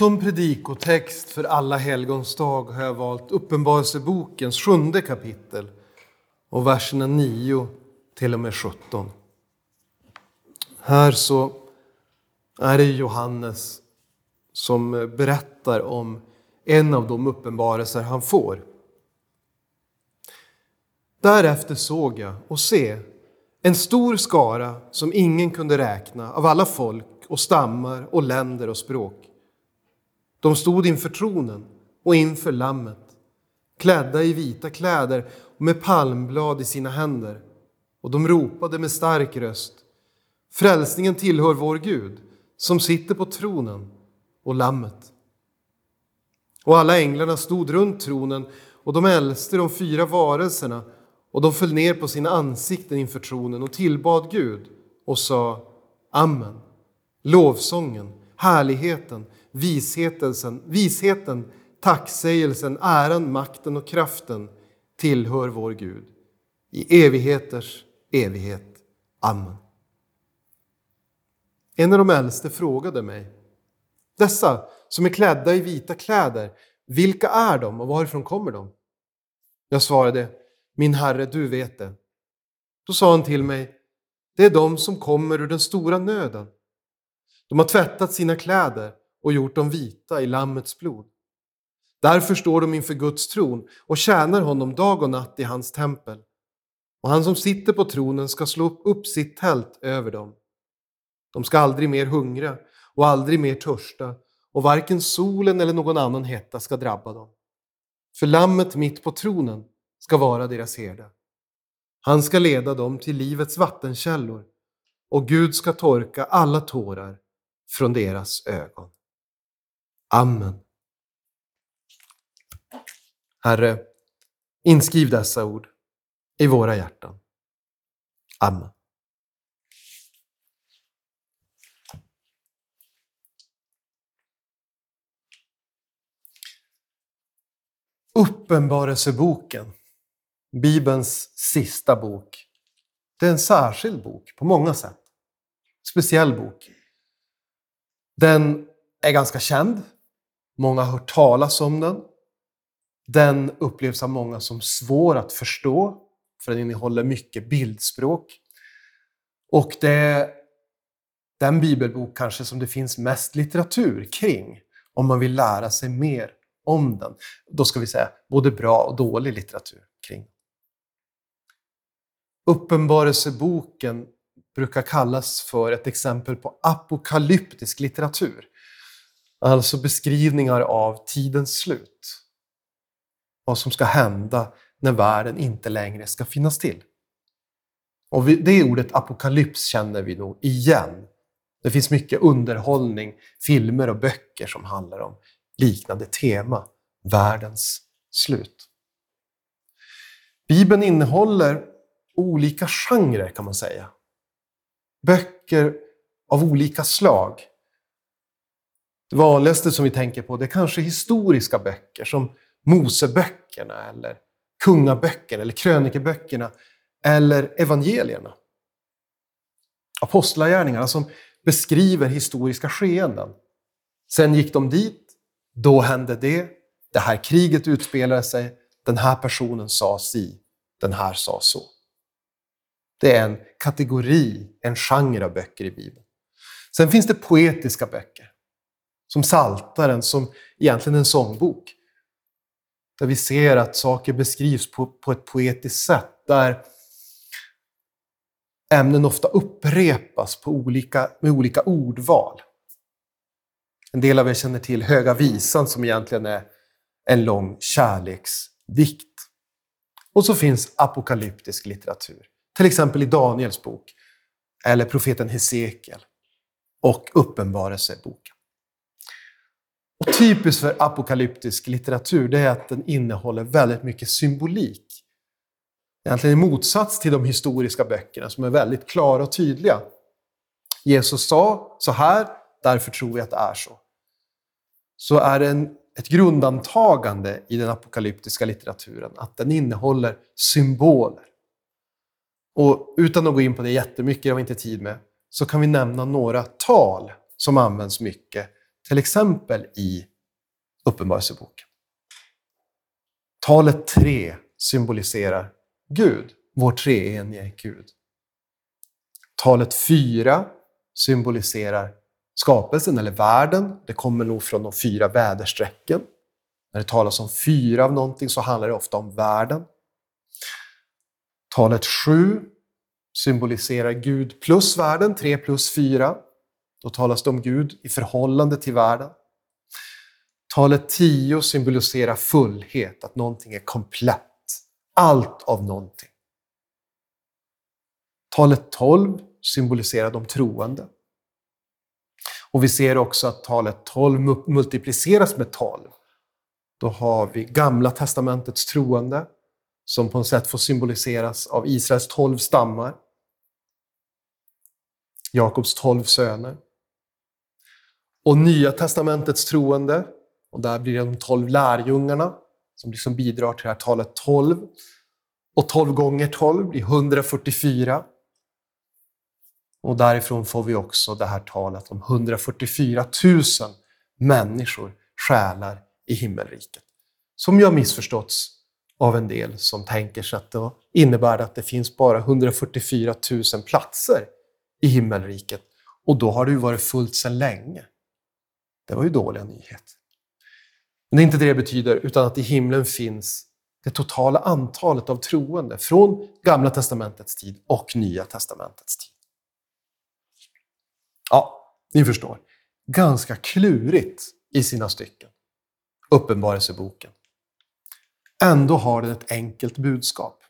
[0.00, 5.68] Som predikotext för alla helgons dag har jag valt Uppenbarelsebokens sjunde kapitel
[6.50, 7.66] och verserna 9
[8.18, 9.10] till och med 17.
[10.80, 11.52] Här så
[12.60, 13.78] är det Johannes
[14.52, 16.20] som berättar om
[16.64, 18.64] en av de uppenbarelser han får.
[21.22, 22.98] Därefter såg jag och se
[23.62, 28.76] en stor skara som ingen kunde räkna av alla folk och stammar och länder och
[28.76, 29.29] språk.
[30.40, 31.66] De stod inför tronen
[32.04, 33.16] och inför Lammet,
[33.78, 37.40] klädda i vita kläder och med palmblad i sina händer.
[38.02, 39.74] Och de ropade med stark röst.
[40.52, 42.20] Frälsningen tillhör vår Gud,
[42.56, 43.90] som sitter på tronen,
[44.44, 45.12] och Lammet.
[46.64, 48.46] Och alla änglarna stod runt tronen,
[48.84, 50.82] och de äldste de fyra varelserna,
[51.32, 54.68] och de föll ner på sina ansikten inför tronen och tillbad Gud
[55.06, 55.66] och sa
[56.12, 56.60] Amen.
[57.22, 64.48] Lovsången, härligheten, visheten, visheten, tacksägelsen, äran, makten och kraften
[64.96, 66.04] tillhör vår Gud
[66.70, 68.76] i evigheters evighet.
[69.20, 69.56] Amen.
[71.76, 73.26] En av de äldste frågade mig,
[74.18, 76.50] dessa som är klädda i vita kläder,
[76.86, 78.70] vilka är de och varifrån kommer de?
[79.68, 80.28] Jag svarade,
[80.74, 81.92] min herre, du vet det.
[82.84, 83.74] Då sa han till mig,
[84.36, 86.46] det är de som kommer ur den stora nöden.
[87.48, 88.92] De har tvättat sina kläder
[89.22, 91.06] och gjort dem vita i Lammets blod.
[92.02, 96.22] Därför står de inför Guds tron och tjänar honom dag och natt i hans tempel.
[97.02, 100.34] Och han som sitter på tronen ska slå upp sitt tält över dem.
[101.32, 102.58] De ska aldrig mer hungra
[102.94, 104.14] och aldrig mer törsta
[104.52, 107.28] och varken solen eller någon annan hetta ska drabba dem.
[108.18, 109.64] För lammet mitt på tronen
[109.98, 111.10] ska vara deras herde.
[112.00, 114.44] Han ska leda dem till livets vattenkällor
[115.10, 117.18] och Gud ska torka alla tårar
[117.68, 118.90] från deras ögon.
[120.12, 120.60] Amen.
[123.40, 123.78] Herre,
[124.64, 125.68] inskriv dessa ord
[126.38, 127.20] i våra hjärtan.
[128.38, 128.70] Amen.
[138.14, 139.72] Uppenbarelseboken,
[140.62, 142.46] Bibelns sista bok,
[143.16, 145.00] det är en särskild bok på många sätt.
[145.90, 146.70] Speciell bok.
[148.16, 148.68] Den
[149.00, 149.82] är ganska känd.
[150.58, 152.00] Många har hört talas om den.
[153.06, 156.02] Den upplevs av många som svår att förstå,
[156.44, 158.40] för den innehåller mycket bildspråk.
[159.52, 160.30] Och det är
[161.40, 164.60] den bibelbok kanske som det finns mest litteratur kring,
[164.94, 166.30] om man vill lära sig mer
[166.64, 167.14] om den.
[167.50, 170.26] Då ska vi säga både bra och dålig litteratur kring.
[172.46, 174.06] Uppenbarelseboken
[174.54, 178.49] brukar kallas för ett exempel på apokalyptisk litteratur.
[179.40, 182.22] Alltså beskrivningar av tidens slut.
[183.44, 186.82] Vad som ska hända när världen inte längre ska finnas till.
[188.10, 191.06] Och det ordet apokalyps känner vi nog igen.
[191.62, 193.14] Det finns mycket underhållning,
[193.46, 195.16] filmer och böcker som handlar om
[195.58, 196.66] liknande tema,
[197.04, 197.80] världens
[198.10, 198.66] slut.
[200.48, 201.64] Bibeln innehåller
[202.14, 203.90] olika genrer kan man säga.
[205.06, 205.74] Böcker
[206.28, 207.49] av olika slag.
[209.10, 214.16] Det vanligaste som vi tänker på det är kanske historiska böcker som Moseböckerna eller
[214.64, 216.50] kungaböckerna eller krönikeböckerna
[217.04, 218.34] eller evangelierna.
[220.00, 221.10] Apostlagärningarna som
[221.44, 223.28] beskriver historiska skeenden.
[224.12, 225.12] Sen gick de dit,
[225.54, 226.48] då hände det,
[226.92, 228.56] det här kriget utspelade sig,
[228.86, 230.40] den här personen sa si,
[230.80, 231.62] den här sa så.
[233.00, 236.04] Det är en kategori, en genre av böcker i Bibeln.
[236.76, 238.30] Sen finns det poetiska böcker,
[239.12, 241.74] som Saltaren, som egentligen är en sångbok.
[242.98, 246.64] Där vi ser att saker beskrivs på, på ett poetiskt sätt, där
[248.74, 252.40] ämnen ofta upprepas på olika, med olika ordval.
[253.92, 256.44] En del av er känner till Höga visan som egentligen är
[257.10, 259.06] en lång kärleksdikt.
[260.12, 262.26] Och så finns apokalyptisk litteratur.
[262.56, 263.94] Till exempel i Daniels bok,
[264.66, 266.04] eller profeten Hesekiel
[266.82, 268.34] och Uppenbarelseboken.
[270.06, 275.04] Och typiskt för apokalyptisk litteratur det är att den innehåller väldigt mycket symbolik.
[276.04, 279.80] Egentligen i motsats till de historiska böckerna som är väldigt klara och tydliga.
[280.84, 282.26] Jesus sa så här,
[282.62, 283.78] därför tror vi att det är så.
[284.96, 291.24] Så är det en, ett grundantagande i den apokalyptiska litteraturen att den innehåller symboler.
[292.54, 294.98] Och utan att gå in på det jättemycket, det har vi inte tid med,
[295.30, 298.50] så kan vi nämna några tal som används mycket
[298.88, 300.06] till exempel i
[300.84, 301.66] Uppenbarelseboken.
[303.46, 305.52] Talet tre symboliserar
[305.88, 307.86] Gud, vår treenige Gud.
[309.42, 310.46] Talet fyra
[310.94, 311.90] symboliserar
[312.34, 313.76] skapelsen eller världen.
[313.86, 316.00] Det kommer nog från de fyra väderstrecken.
[316.72, 319.64] När det talas om fyra av någonting så handlar det ofta om världen.
[321.54, 322.40] Talet sju
[323.18, 326.16] symboliserar Gud plus världen, tre plus fyra.
[326.82, 329.10] Då talas det om Gud i förhållande till världen.
[330.54, 334.26] Talet 10 symboliserar fullhet, att någonting är komplett.
[334.94, 336.08] Allt av någonting.
[338.36, 340.88] Talet 12 symboliserar de troende.
[342.50, 345.90] Och vi ser också att talet 12 multipliceras med 12.
[346.80, 349.26] Då har vi Gamla testamentets troende
[349.84, 352.94] som på något sätt får symboliseras av Israels 12 stammar.
[355.32, 356.56] Jakobs 12 söner.
[358.24, 360.04] Och Nya testamentets troende,
[360.52, 362.34] och där blir det de 12 lärjungarna
[362.76, 364.66] som liksom bidrar till det här talet 12.
[365.56, 368.04] Och 12 gånger 12 blir 144.
[369.82, 373.42] Och därifrån får vi också det här talet om 144 000
[374.18, 374.92] människor,
[375.28, 376.82] själar i himmelriket.
[377.36, 378.48] Som ju har missförståtts
[378.98, 383.62] av en del som tänker sig att det innebär att det finns bara 144 000
[383.66, 384.24] platser
[384.82, 385.62] i himmelriket.
[386.06, 387.84] Och då har det ju varit fullt sedan länge.
[388.90, 389.96] Det var ju dåliga nyheter.
[391.10, 393.46] Men det är inte det det betyder, utan att i himlen finns
[393.84, 399.12] det totala antalet av troende från Gamla testamentets tid och Nya testamentets tid.
[401.30, 402.38] Ja, ni förstår.
[402.86, 405.30] Ganska klurigt i sina stycken.
[406.10, 407.10] Uppenbarelseboken.
[408.42, 410.42] Ändå har den ett enkelt budskap.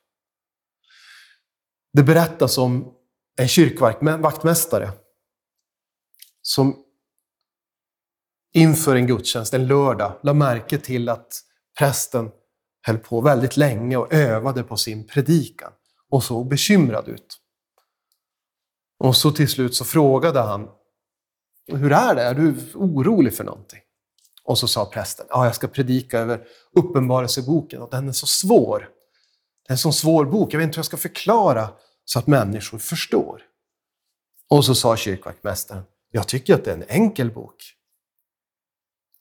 [1.93, 2.95] Det berättas om
[3.37, 4.93] en kyrkvaktmästare
[6.43, 6.85] som
[8.53, 11.43] inför en gudstjänst en lördag la märke till att
[11.79, 12.31] prästen
[12.87, 15.73] höll på väldigt länge och övade på sin predikan
[16.11, 17.37] och såg bekymrad ut.
[18.99, 20.69] Och så till slut så frågade han,
[21.67, 22.23] hur är det?
[22.23, 23.81] Är du orolig för någonting?
[24.45, 28.89] Och så sa prästen, ja, jag ska predika över Uppenbarelseboken och den är så svår.
[29.67, 31.69] Det är en så svår bok, jag vet inte hur jag ska förklara
[32.05, 33.43] så att människor förstår.
[34.49, 37.75] Och så sa kyrkvaktmästaren, jag tycker att det är en enkel bok.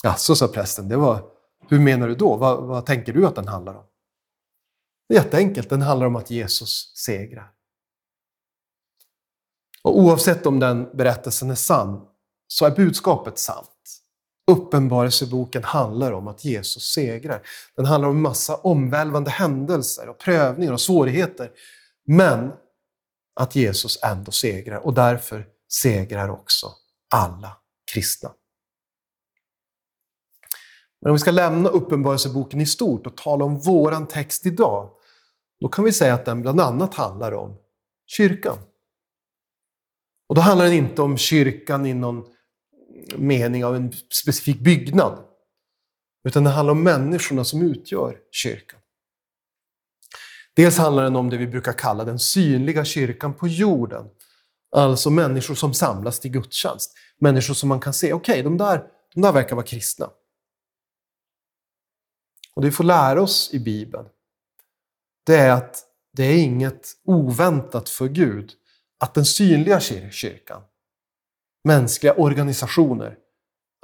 [0.04, 1.24] Ja, så sa prästen, det var,
[1.70, 2.36] hur menar du då?
[2.36, 3.86] Vad, vad tänker du att den handlar om?
[5.10, 7.52] Det är jätteenkelt, den handlar om att Jesus segrar.
[9.84, 12.08] Och oavsett om den berättelsen är sann,
[12.48, 13.70] så är budskapet sant.
[14.52, 17.42] Uppenbarelseboken handlar om att Jesus segrar.
[17.76, 21.52] Den handlar om en massa omvälvande händelser och prövningar och svårigheter.
[22.08, 22.52] Men
[23.36, 26.68] att Jesus ändå segrar och därför segrar också
[27.10, 27.58] alla
[27.94, 28.32] kristna.
[31.02, 34.90] Men om vi ska lämna Uppenbarelseboken i stort och tala om våran text idag,
[35.62, 37.58] då kan vi säga att den bland annat handlar om
[38.08, 38.58] kyrkan.
[40.30, 42.26] Och då handlar den inte om kyrkan i någon
[43.16, 45.24] mening av en specifik byggnad,
[46.28, 48.80] utan det handlar om människorna som utgör kyrkan.
[50.56, 54.06] Dels handlar den om det vi brukar kalla den synliga kyrkan på jorden.
[54.76, 56.94] Alltså människor som samlas till gudstjänst.
[57.20, 60.10] Människor som man kan se, okej, okay, de, där, de där verkar vara kristna.
[62.54, 64.06] Och det vi får lära oss i Bibeln,
[65.26, 68.54] det är att det är inget oväntat för Gud
[68.98, 69.80] att den synliga
[70.12, 70.62] kyrkan,
[71.64, 73.18] mänskliga organisationer,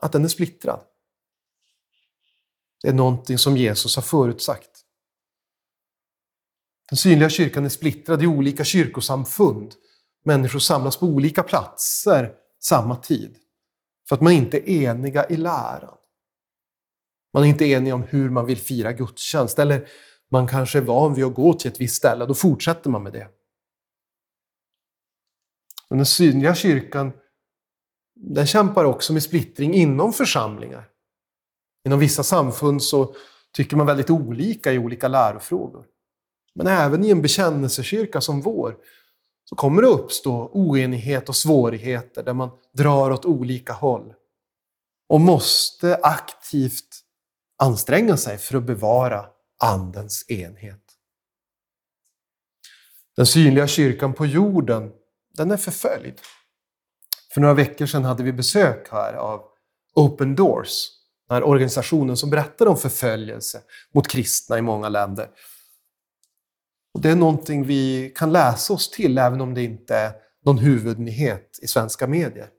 [0.02, 0.82] att den är splittrad.
[2.82, 4.82] Det är någonting som Jesus har förutsagt.
[6.90, 9.76] Den synliga kyrkan är splittrad i olika kyrkosamfund.
[10.24, 13.38] Människor samlas på olika platser samma tid.
[14.10, 15.98] För att man inte är eniga i läran.
[17.36, 19.60] Man är inte enig om hur man vill fira gudstjänst.
[19.60, 19.88] Eller
[20.32, 23.14] man kanske är van vid att gå till ett visst ställe, då fortsätter man med
[23.14, 23.28] det.
[25.90, 27.12] Men den synliga kyrkan
[28.16, 30.90] den kämpar också med splittring inom församlingar.
[31.86, 33.16] Inom vissa samfund så
[33.54, 35.86] tycker man väldigt olika i olika lärofrågor.
[36.54, 38.78] Men även i en bekännelsekyrka som vår
[39.50, 44.14] så kommer det uppstå oenighet och svårigheter där man drar åt olika håll
[45.10, 47.05] och måste aktivt
[47.58, 49.26] anstränga sig för att bevara
[49.60, 50.82] Andens enhet.
[53.16, 54.92] Den synliga kyrkan på jorden,
[55.34, 56.22] den är förföljd.
[57.34, 59.42] För några veckor sedan hade vi besök här av
[59.94, 60.88] Open Doors,
[61.28, 63.62] den här organisationen som berättar om förföljelse
[63.94, 65.30] mot kristna i många länder.
[66.94, 70.14] Och det är någonting vi kan läsa oss till, även om det inte är
[70.46, 72.50] någon huvudnyhet i svenska medier.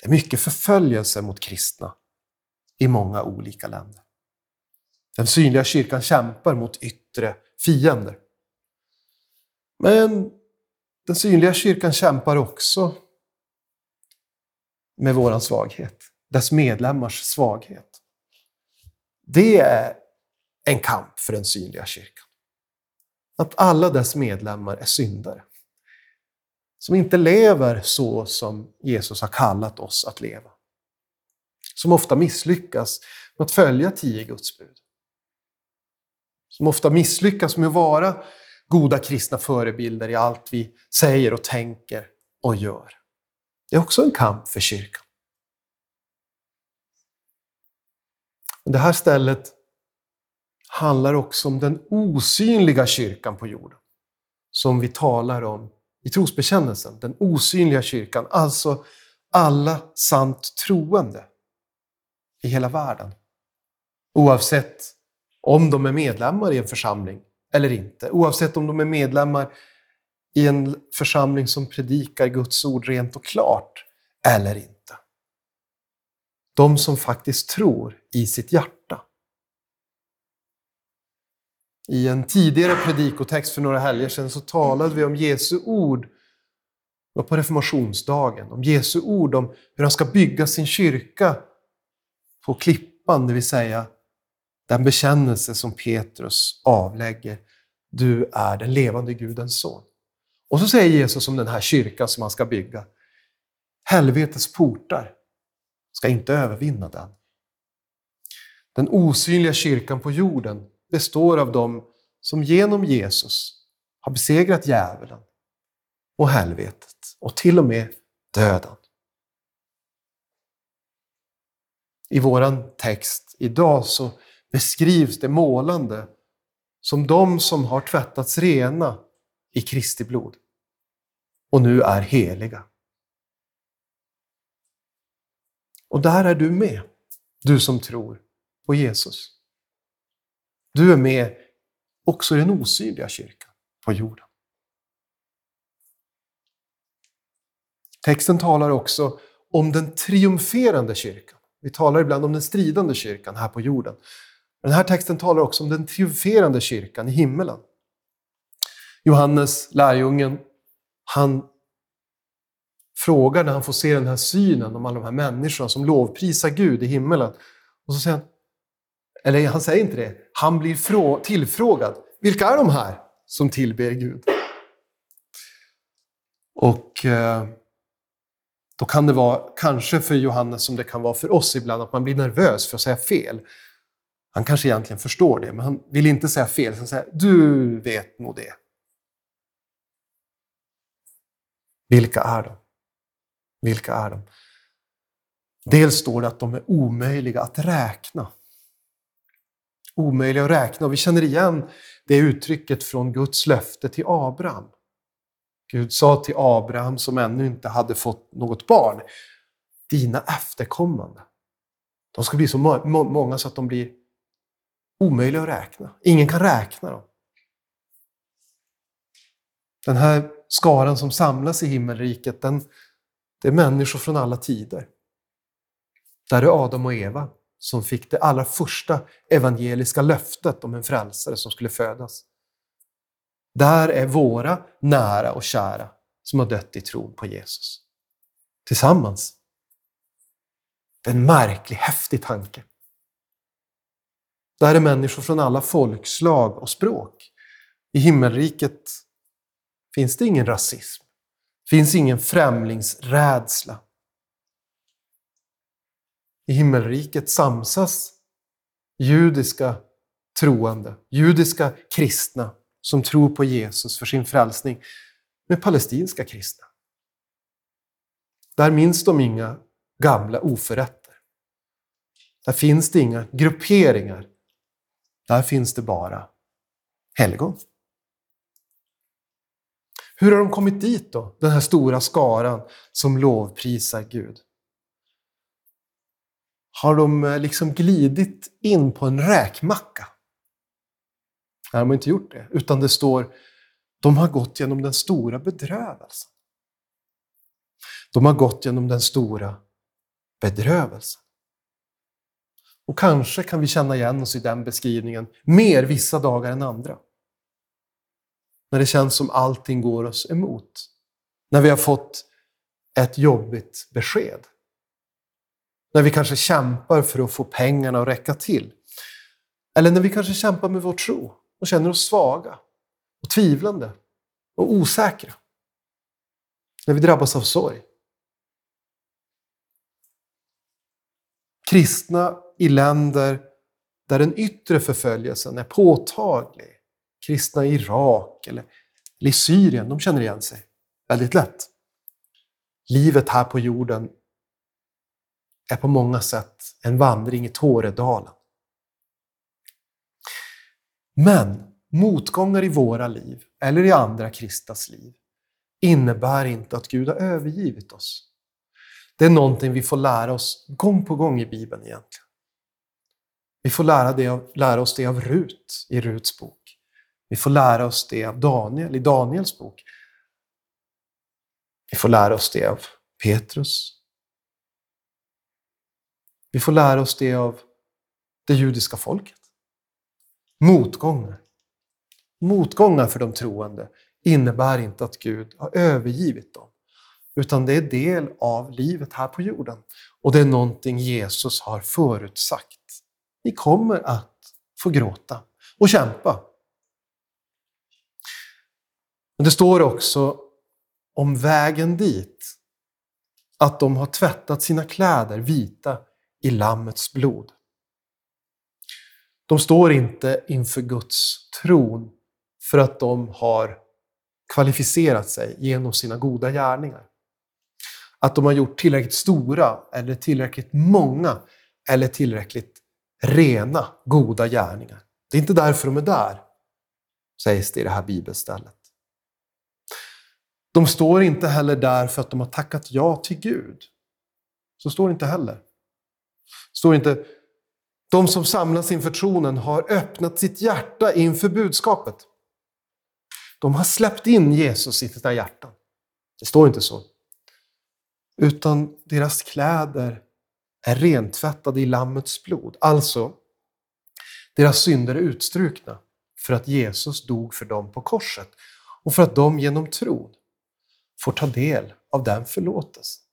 [0.00, 1.94] Det är mycket förföljelse mot kristna
[2.78, 4.03] i många olika länder.
[5.16, 8.18] Den synliga kyrkan kämpar mot yttre fiender.
[9.78, 10.30] Men
[11.06, 12.94] den synliga kyrkan kämpar också
[14.96, 18.00] med vår svaghet, dess medlemmars svaghet.
[19.26, 19.96] Det är
[20.64, 22.24] en kamp för den synliga kyrkan.
[23.36, 25.44] Att alla dess medlemmar är syndare.
[26.78, 30.50] Som inte lever så som Jesus har kallat oss att leva.
[31.74, 33.00] Som ofta misslyckas
[33.36, 34.83] med att följa tio Guds bud.
[36.56, 38.24] Som ofta misslyckas med att vara
[38.68, 42.06] goda kristna förebilder i allt vi säger och tänker
[42.42, 42.92] och gör.
[43.70, 45.02] Det är också en kamp för kyrkan.
[48.64, 49.52] Det här stället
[50.68, 53.78] handlar också om den osynliga kyrkan på jorden.
[54.50, 55.70] Som vi talar om
[56.04, 56.98] i trosbekännelsen.
[57.00, 58.84] Den osynliga kyrkan, alltså
[59.30, 61.24] alla sant troende
[62.42, 63.14] i hela världen.
[64.14, 64.93] Oavsett
[65.46, 67.20] om de är medlemmar i en församling
[67.52, 68.10] eller inte.
[68.10, 69.52] Oavsett om de är medlemmar
[70.34, 73.84] i en församling som predikar Guds ord rent och klart
[74.26, 74.98] eller inte.
[76.56, 79.02] De som faktiskt tror i sitt hjärta.
[81.88, 86.08] I en tidigare predikotext för några helger sedan så talade vi om Jesu ord
[87.28, 88.52] på reformationsdagen.
[88.52, 91.36] Om Jesu ord om hur han ska bygga sin kyrka
[92.46, 93.86] på klippan, det vill säga
[94.68, 97.38] den bekännelse som Petrus avlägger.
[97.90, 99.82] Du är den levande Gudens son.
[100.50, 102.86] Och så säger Jesus om den här kyrkan som han ska bygga.
[103.84, 105.14] Helvetets portar
[105.92, 107.08] ska inte övervinna den.
[108.72, 111.84] Den osynliga kyrkan på jorden består av dem
[112.20, 113.64] som genom Jesus
[114.00, 115.20] har besegrat djävulen
[116.18, 117.88] och helvetet och till och med
[118.34, 118.76] döden.
[122.08, 124.10] I vår text idag så
[124.54, 126.08] beskrivs det målande
[126.80, 128.98] som de som har tvättats rena
[129.52, 130.36] i Kristi blod
[131.50, 132.64] och nu är heliga.
[135.88, 136.82] Och där är du med,
[137.42, 138.22] du som tror
[138.66, 139.30] på Jesus.
[140.72, 141.36] Du är med
[142.04, 143.50] också i den osynliga kyrkan
[143.84, 144.26] på jorden.
[148.04, 149.20] Texten talar också
[149.50, 151.38] om den triumferande kyrkan.
[151.60, 153.96] Vi talar ibland om den stridande kyrkan här på jorden.
[154.64, 157.58] Den här texten talar också om den triumferande kyrkan i himmelen.
[159.02, 160.38] Johannes, lärjungen,
[161.04, 161.42] han
[162.98, 166.50] frågar när han får se den här synen om alla de här människorna som lovprisar
[166.50, 167.32] Gud i himmelen.
[167.86, 168.26] Och så säger han,
[169.24, 171.96] eller han säger inte det, han blir tillfrågad.
[172.20, 174.24] Vilka är de här som tillber Gud?
[176.54, 177.48] Och eh,
[178.78, 181.92] då kan det vara, kanske för Johannes som det kan vara för oss ibland, att
[181.92, 183.40] man blir nervös för att säga fel.
[184.34, 186.74] Han kanske egentligen förstår det, men han vill inte säga fel.
[186.74, 188.54] Han säger, du vet nog det.
[191.88, 192.56] Vilka är de?
[193.62, 194.22] Vilka är de?
[195.64, 198.32] Dels står det att de är omöjliga att räkna.
[199.94, 200.86] Omöjliga att räkna.
[200.86, 201.68] Och vi känner igen
[202.06, 204.64] det uttrycket från Guds löfte till Abraham.
[205.72, 209.00] Gud sa till Abraham, som ännu inte hade fått något barn,
[209.90, 211.20] dina efterkommande.
[212.12, 213.90] De ska bli så många så att de blir
[215.06, 215.96] omöjliga att räkna.
[216.04, 217.02] Ingen kan räkna dem.
[219.86, 222.62] Den här skaran som samlas i himmelriket, den,
[223.42, 224.88] det är människor från alla tider.
[226.30, 231.36] Där är Adam och Eva som fick det allra första evangeliska löftet om en frälsare
[231.36, 232.24] som skulle födas.
[233.54, 235.90] Där är våra nära och kära
[236.22, 237.80] som har dött i tron på Jesus.
[238.66, 239.34] Tillsammans.
[241.04, 242.64] Det är en märklig, häftig tanke.
[244.60, 247.30] Där är människor från alla folkslag och språk.
[247.92, 248.90] I himmelriket
[249.94, 251.04] finns det ingen rasism
[251.68, 253.80] finns ingen främlingsrädsla.
[256.46, 258.12] I himmelriket samsas
[258.98, 259.76] judiska
[260.40, 264.82] troende, judiska kristna som tror på Jesus för sin frälsning
[265.48, 266.66] med palestinska kristna.
[268.56, 269.60] Där minns de inga
[270.02, 271.14] gamla oförrätter.
[272.46, 274.26] Där finns det inga grupperingar.
[275.28, 276.28] Där finns det bara
[277.18, 277.58] helgon.
[280.16, 282.60] Hur har de kommit dit då, den här stora skaran
[282.92, 284.40] som lovprisar Gud?
[286.82, 290.08] Har de eh, liksom glidit in på en räkmacka?
[291.72, 293.34] Nej, de har inte gjort det, utan det står
[294.04, 296.30] de har gått genom den stora bedrövelsen.
[298.12, 299.56] De har gått genom den stora
[300.40, 301.22] bedrövelsen.
[302.86, 306.98] Och kanske kan vi känna igen oss i den beskrivningen mer vissa dagar än andra.
[308.70, 310.90] När det känns som allting går oss emot.
[311.50, 312.24] När vi har fått
[312.98, 314.46] ett jobbigt besked.
[315.94, 318.72] När vi kanske kämpar för att få pengarna att räcka till.
[319.78, 322.58] Eller när vi kanske kämpar med vår tro och känner oss svaga
[323.22, 323.92] och tvivlande
[324.56, 325.34] och osäkra.
[326.86, 327.82] När vi drabbas av sorg.
[331.70, 333.42] Kristna i länder
[334.08, 336.68] där den yttre förföljelsen är påtaglig,
[337.26, 338.64] kristna i Irak eller
[339.18, 340.58] i Syrien, de känner igen sig
[341.08, 341.56] väldigt lätt.
[342.88, 344.08] Livet här på jorden
[345.72, 348.32] är på många sätt en vandring i Tåredalen.
[351.16, 355.14] Men motgångar i våra liv, eller i andra kristnas liv,
[355.80, 358.30] innebär inte att Gud har övergivit oss.
[359.18, 362.23] Det är någonting vi får lära oss gång på gång i Bibeln egentligen.
[363.64, 366.78] Vi får lära, det av, lära oss det av Rut i Ruts bok.
[367.28, 369.82] Vi får lära oss det av Daniel i Daniels bok.
[371.90, 372.80] Vi får lära oss det av
[373.22, 374.00] Petrus.
[376.52, 377.60] Vi får lära oss det av
[378.46, 379.40] det judiska folket.
[380.60, 381.40] Motgångar.
[382.40, 383.88] Motgångar för de troende
[384.24, 386.68] innebär inte att Gud har övergivit dem.
[387.36, 389.78] Utan det är del av livet här på jorden.
[390.20, 392.83] Och det är någonting Jesus har förutsagt.
[393.44, 394.38] Ni kommer att
[394.82, 395.42] få gråta
[395.78, 396.40] och kämpa.
[399.38, 400.40] Men det står också
[401.14, 402.44] om vägen dit
[403.58, 405.98] att de har tvättat sina kläder vita
[406.42, 407.52] i Lammets blod.
[409.46, 412.10] De står inte inför Guds tron
[412.70, 413.78] för att de har
[414.54, 417.06] kvalificerat sig genom sina goda gärningar.
[418.18, 421.42] Att de har gjort tillräckligt stora, eller tillräckligt många,
[421.90, 422.73] eller tillräckligt
[423.26, 425.02] rena, goda gärningar.
[425.30, 426.42] Det är inte därför de är där,
[427.42, 428.76] sägs det i det här bibelstället.
[430.72, 433.82] De står inte heller där för att de har tackat ja till Gud.
[434.76, 435.54] Så står det inte heller.
[435.54, 437.24] Det står inte
[438.10, 442.14] de som samlas inför tronen har öppnat sitt hjärta inför budskapet.
[443.58, 445.72] De har släppt in Jesus i sina hjärtan.
[446.40, 447.02] Det står inte så.
[448.36, 450.22] Utan deras kläder
[450.86, 452.76] är rentvättade i Lammets blod.
[452.80, 453.32] Alltså,
[454.56, 455.98] deras synder är utstrukna
[456.38, 458.48] för att Jesus dog för dem på korset
[459.02, 460.34] och för att de genom tron
[461.20, 463.24] får ta del av den förlåtelsen.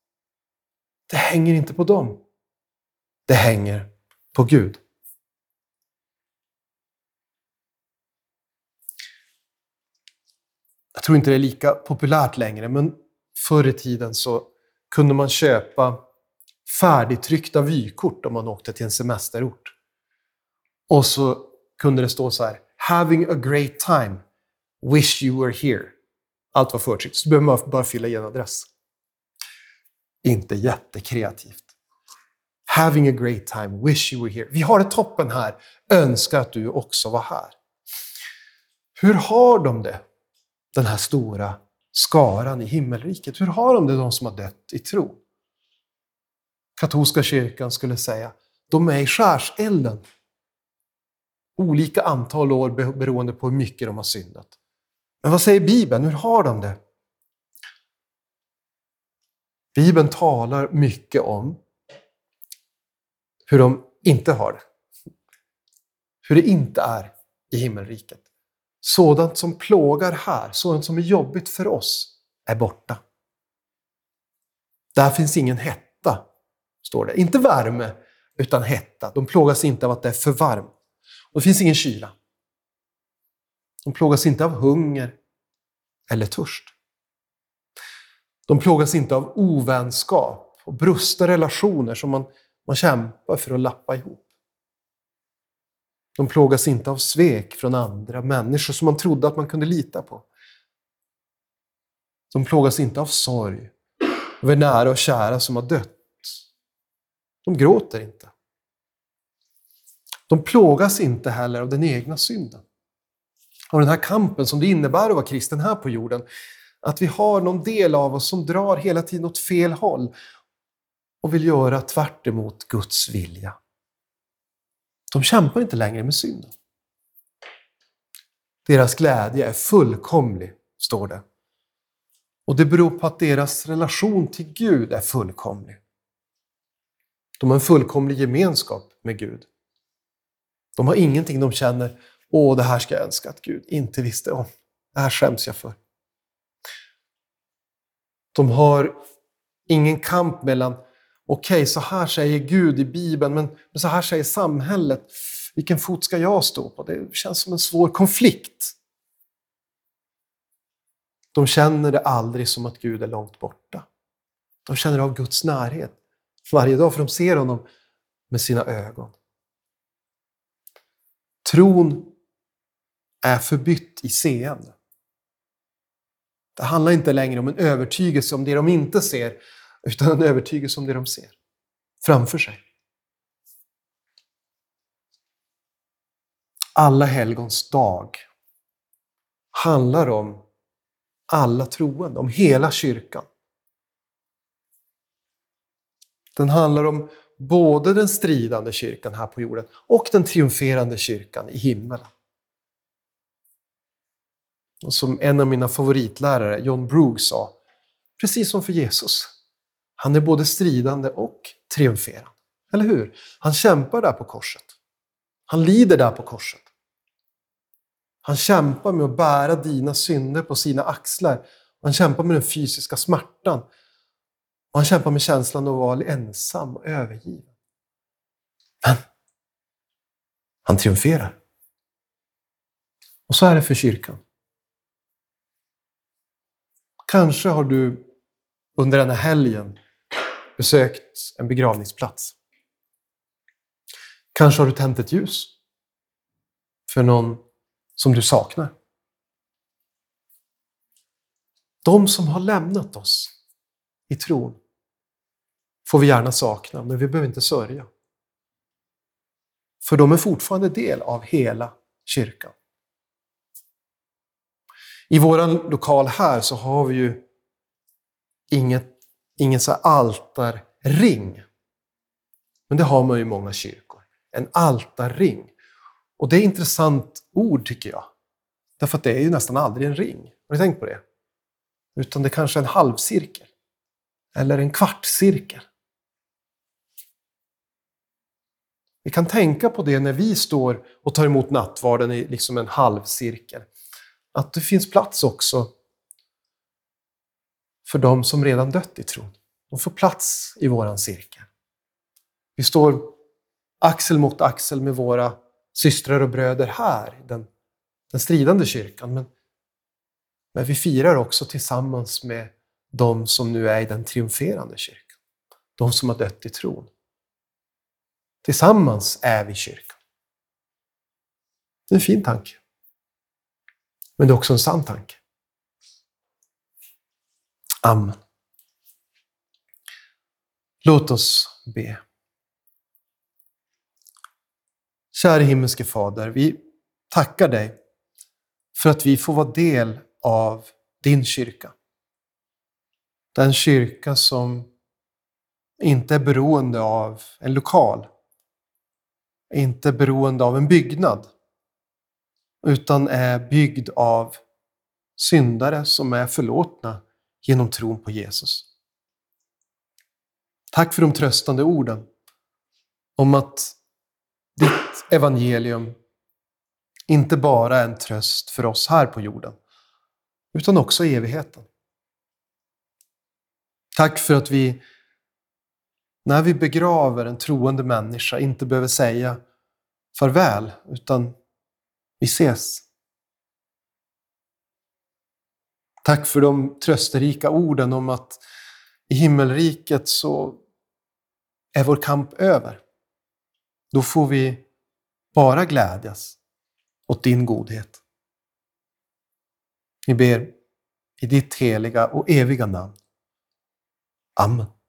[1.09, 2.19] Det hänger inte på dem.
[3.27, 3.89] Det hänger
[4.35, 4.77] på Gud.
[10.93, 12.95] Jag tror inte det är lika populärt längre, men
[13.47, 14.47] förr i tiden så
[14.95, 16.10] kunde man köpa
[16.79, 19.75] färdigtryckta vykort om man åkte till en semesterort.
[20.89, 21.45] Och så
[21.81, 24.15] kunde det stå så här, “Having a great time.
[24.91, 25.85] Wish you were here”.
[26.53, 28.63] Allt var förtryckt, så behöver man bara fylla i en adress.
[30.23, 31.63] Inte jättekreativt.
[32.65, 34.47] Having a great time, wish you were here.
[34.51, 35.55] Vi har det toppen här,
[35.91, 37.49] önskar att du också var här.
[39.01, 39.99] Hur har de det,
[40.75, 41.53] den här stora
[41.91, 43.41] skaran i himmelriket?
[43.41, 45.15] Hur har de det, de som har dött i tro?
[46.81, 48.33] Katolska kyrkan skulle säga,
[48.69, 50.05] de är i skärselden.
[51.57, 54.47] Olika antal år beroende på hur mycket de har syndat.
[55.23, 56.03] Men vad säger Bibeln?
[56.03, 56.79] Hur har de det?
[59.75, 61.59] Bibeln talar mycket om
[63.45, 64.61] hur de inte har det.
[66.29, 67.13] Hur det inte är
[67.51, 68.21] i himmelriket.
[68.79, 73.03] Sådant som plågar här, sådant som är jobbigt för oss, är borta.
[74.95, 76.30] Där finns ingen hetta,
[76.81, 77.19] står det.
[77.19, 77.91] Inte värme,
[78.37, 79.11] utan hetta.
[79.15, 80.71] De plågas inte av att det är för varmt.
[81.31, 82.11] Och det finns ingen kyla.
[83.83, 85.15] De plågas inte av hunger
[86.11, 86.63] eller törst.
[88.47, 92.25] De plågas inte av ovänskap och brustna relationer som man
[92.67, 94.27] man kämpar för att lappa ihop.
[96.17, 100.01] De plågas inte av svek från andra människor som man trodde att man kunde lita
[100.01, 100.23] på.
[102.33, 103.69] De plågas inte av sorg
[104.43, 105.97] över nära och kära som har dött.
[107.45, 108.29] De gråter inte.
[110.27, 112.61] De plågas inte heller av den egna synden.
[113.71, 116.23] Av den här kampen som det innebär att vara kristen här på jorden.
[116.79, 120.15] Att vi har någon del av oss som drar hela tiden åt fel håll
[121.21, 122.23] och vill göra tvärt
[122.67, 123.53] Guds vilja.
[125.13, 126.51] De kämpar inte längre med synden.
[128.67, 131.23] Deras glädje är fullkomlig, står det.
[132.47, 135.80] Och det beror på att deras relation till Gud är fullkomlig.
[137.41, 139.43] De har en fullkomlig gemenskap med Gud.
[140.77, 141.99] De har ingenting de känner,
[142.29, 144.45] åh, det här ska jag önska att Gud inte visste om.
[144.93, 145.73] Det här skäms jag för.
[148.31, 148.95] De har
[149.67, 150.73] ingen kamp mellan,
[151.27, 155.11] okej, okay, så här säger Gud i Bibeln, men, men så här säger samhället.
[155.55, 156.83] Vilken fot ska jag stå på?
[156.83, 158.71] Det känns som en svår konflikt.
[161.31, 163.87] De känner det aldrig som att Gud är långt borta.
[164.67, 166.00] De känner av Guds närhet
[166.53, 167.67] varje dag, för de ser honom
[168.29, 169.13] med sina ögon.
[171.51, 172.05] Tron
[173.25, 174.73] är förbytt i seende.
[176.57, 179.37] Det handlar inte längre om en övertygelse om det de inte ser,
[179.83, 181.31] utan en övertygelse om det de ser
[182.05, 182.59] framför sig.
[186.73, 188.17] Alla helgons dag
[189.51, 190.45] handlar om
[191.25, 193.25] alla troende, om hela kyrkan.
[196.37, 201.57] Den handlar om både den stridande kyrkan här på jorden och den triumferande kyrkan i
[201.57, 201.99] himlen.
[204.85, 207.53] Och som en av mina favoritlärare, John Brooks, sa,
[208.21, 209.27] precis som för Jesus.
[209.95, 211.39] Han är både stridande och
[211.75, 212.29] triumferande.
[212.73, 213.13] Eller hur?
[213.39, 214.63] Han kämpar där på korset.
[215.45, 216.61] Han lider där på korset.
[218.21, 221.45] Han kämpar med att bära dina synder på sina axlar.
[221.81, 223.63] Han kämpar med den fysiska smärtan.
[224.71, 227.55] Och han kämpar med känslan av att vara ensam och övergiven.
[228.87, 228.97] Men
[230.63, 231.39] han triumferar.
[233.27, 234.17] Och så är det för kyrkan.
[237.11, 238.07] Kanske har du
[238.77, 239.79] under den här helgen
[240.57, 242.35] besökt en begravningsplats.
[244.33, 245.45] Kanske har du tänt ett ljus
[246.93, 247.37] för någon
[247.95, 248.73] som du saknar.
[251.85, 253.29] De som har lämnat oss
[254.09, 254.60] i tron
[255.91, 257.85] får vi gärna sakna, men vi behöver inte sörja.
[259.83, 261.73] För de är fortfarande del av hela
[262.05, 262.51] kyrkan.
[265.09, 267.21] I vår lokal här så har vi ju
[268.51, 268.97] inget,
[269.39, 271.41] ingen så altarring.
[272.69, 274.01] Men det har man ju i många kyrkor.
[274.31, 275.49] En altarring.
[276.17, 278.03] Och det är ett intressant ord tycker jag.
[278.79, 280.31] Därför att det är ju nästan aldrig en ring.
[280.47, 280.99] Har ni tänkt på det?
[281.95, 283.47] Utan det kanske är en halvcirkel.
[284.35, 285.61] Eller en kvartscirkel.
[289.03, 292.67] Vi kan tänka på det när vi står och tar emot nattvarden i liksom en
[292.67, 293.61] halvcirkel
[294.33, 295.69] att det finns plats också
[297.87, 299.31] för de som redan dött i tron.
[299.69, 301.43] De får plats i våran cirkel.
[302.55, 303.01] Vi står
[303.79, 305.33] axel mot axel med våra
[305.73, 307.47] systrar och bröder här, den,
[308.11, 309.13] den stridande kyrkan.
[309.13, 309.25] Men,
[310.53, 312.49] men vi firar också tillsammans med
[312.91, 315.17] de som nu är i den triumferande kyrkan.
[315.75, 316.87] De som har dött i tron.
[318.41, 319.97] Tillsammans är vi kyrkan.
[321.89, 322.51] Det är en fin tanke.
[324.17, 325.15] Men det är också en sann tanke.
[327.81, 328.17] Amen.
[330.85, 331.99] Låt oss be.
[335.11, 336.57] Kära himmelske Fader, vi
[337.09, 337.77] tackar dig
[338.77, 340.67] för att vi får vara del av
[341.03, 341.73] din kyrka.
[343.35, 344.63] Den kyrka som
[345.81, 348.07] inte är beroende av en lokal,
[349.53, 351.27] inte beroende av en byggnad,
[352.67, 354.35] utan är byggd av
[355.15, 357.01] syndare som är förlåtna
[357.41, 358.65] genom tron på Jesus.
[360.71, 362.07] Tack för de tröstande orden
[363.15, 363.75] om att
[364.59, 365.93] ditt evangelium
[367.07, 369.53] inte bara är en tröst för oss här på jorden,
[370.53, 371.63] utan också i evigheten.
[373.95, 374.81] Tack för att vi,
[376.25, 379.41] när vi begraver en troende människa, inte behöver säga
[380.19, 381.33] farväl, utan
[382.19, 382.79] vi ses.
[386.03, 388.33] Tack för de trösterika orden om att
[389.09, 390.59] i himmelriket så
[391.73, 392.79] är vår kamp över.
[393.91, 394.65] Då får vi
[395.35, 396.37] bara glädjas
[397.07, 398.01] åt din godhet.
[400.07, 400.51] Vi ber
[401.21, 402.93] i ditt heliga och eviga namn.
[404.39, 404.80] Amen.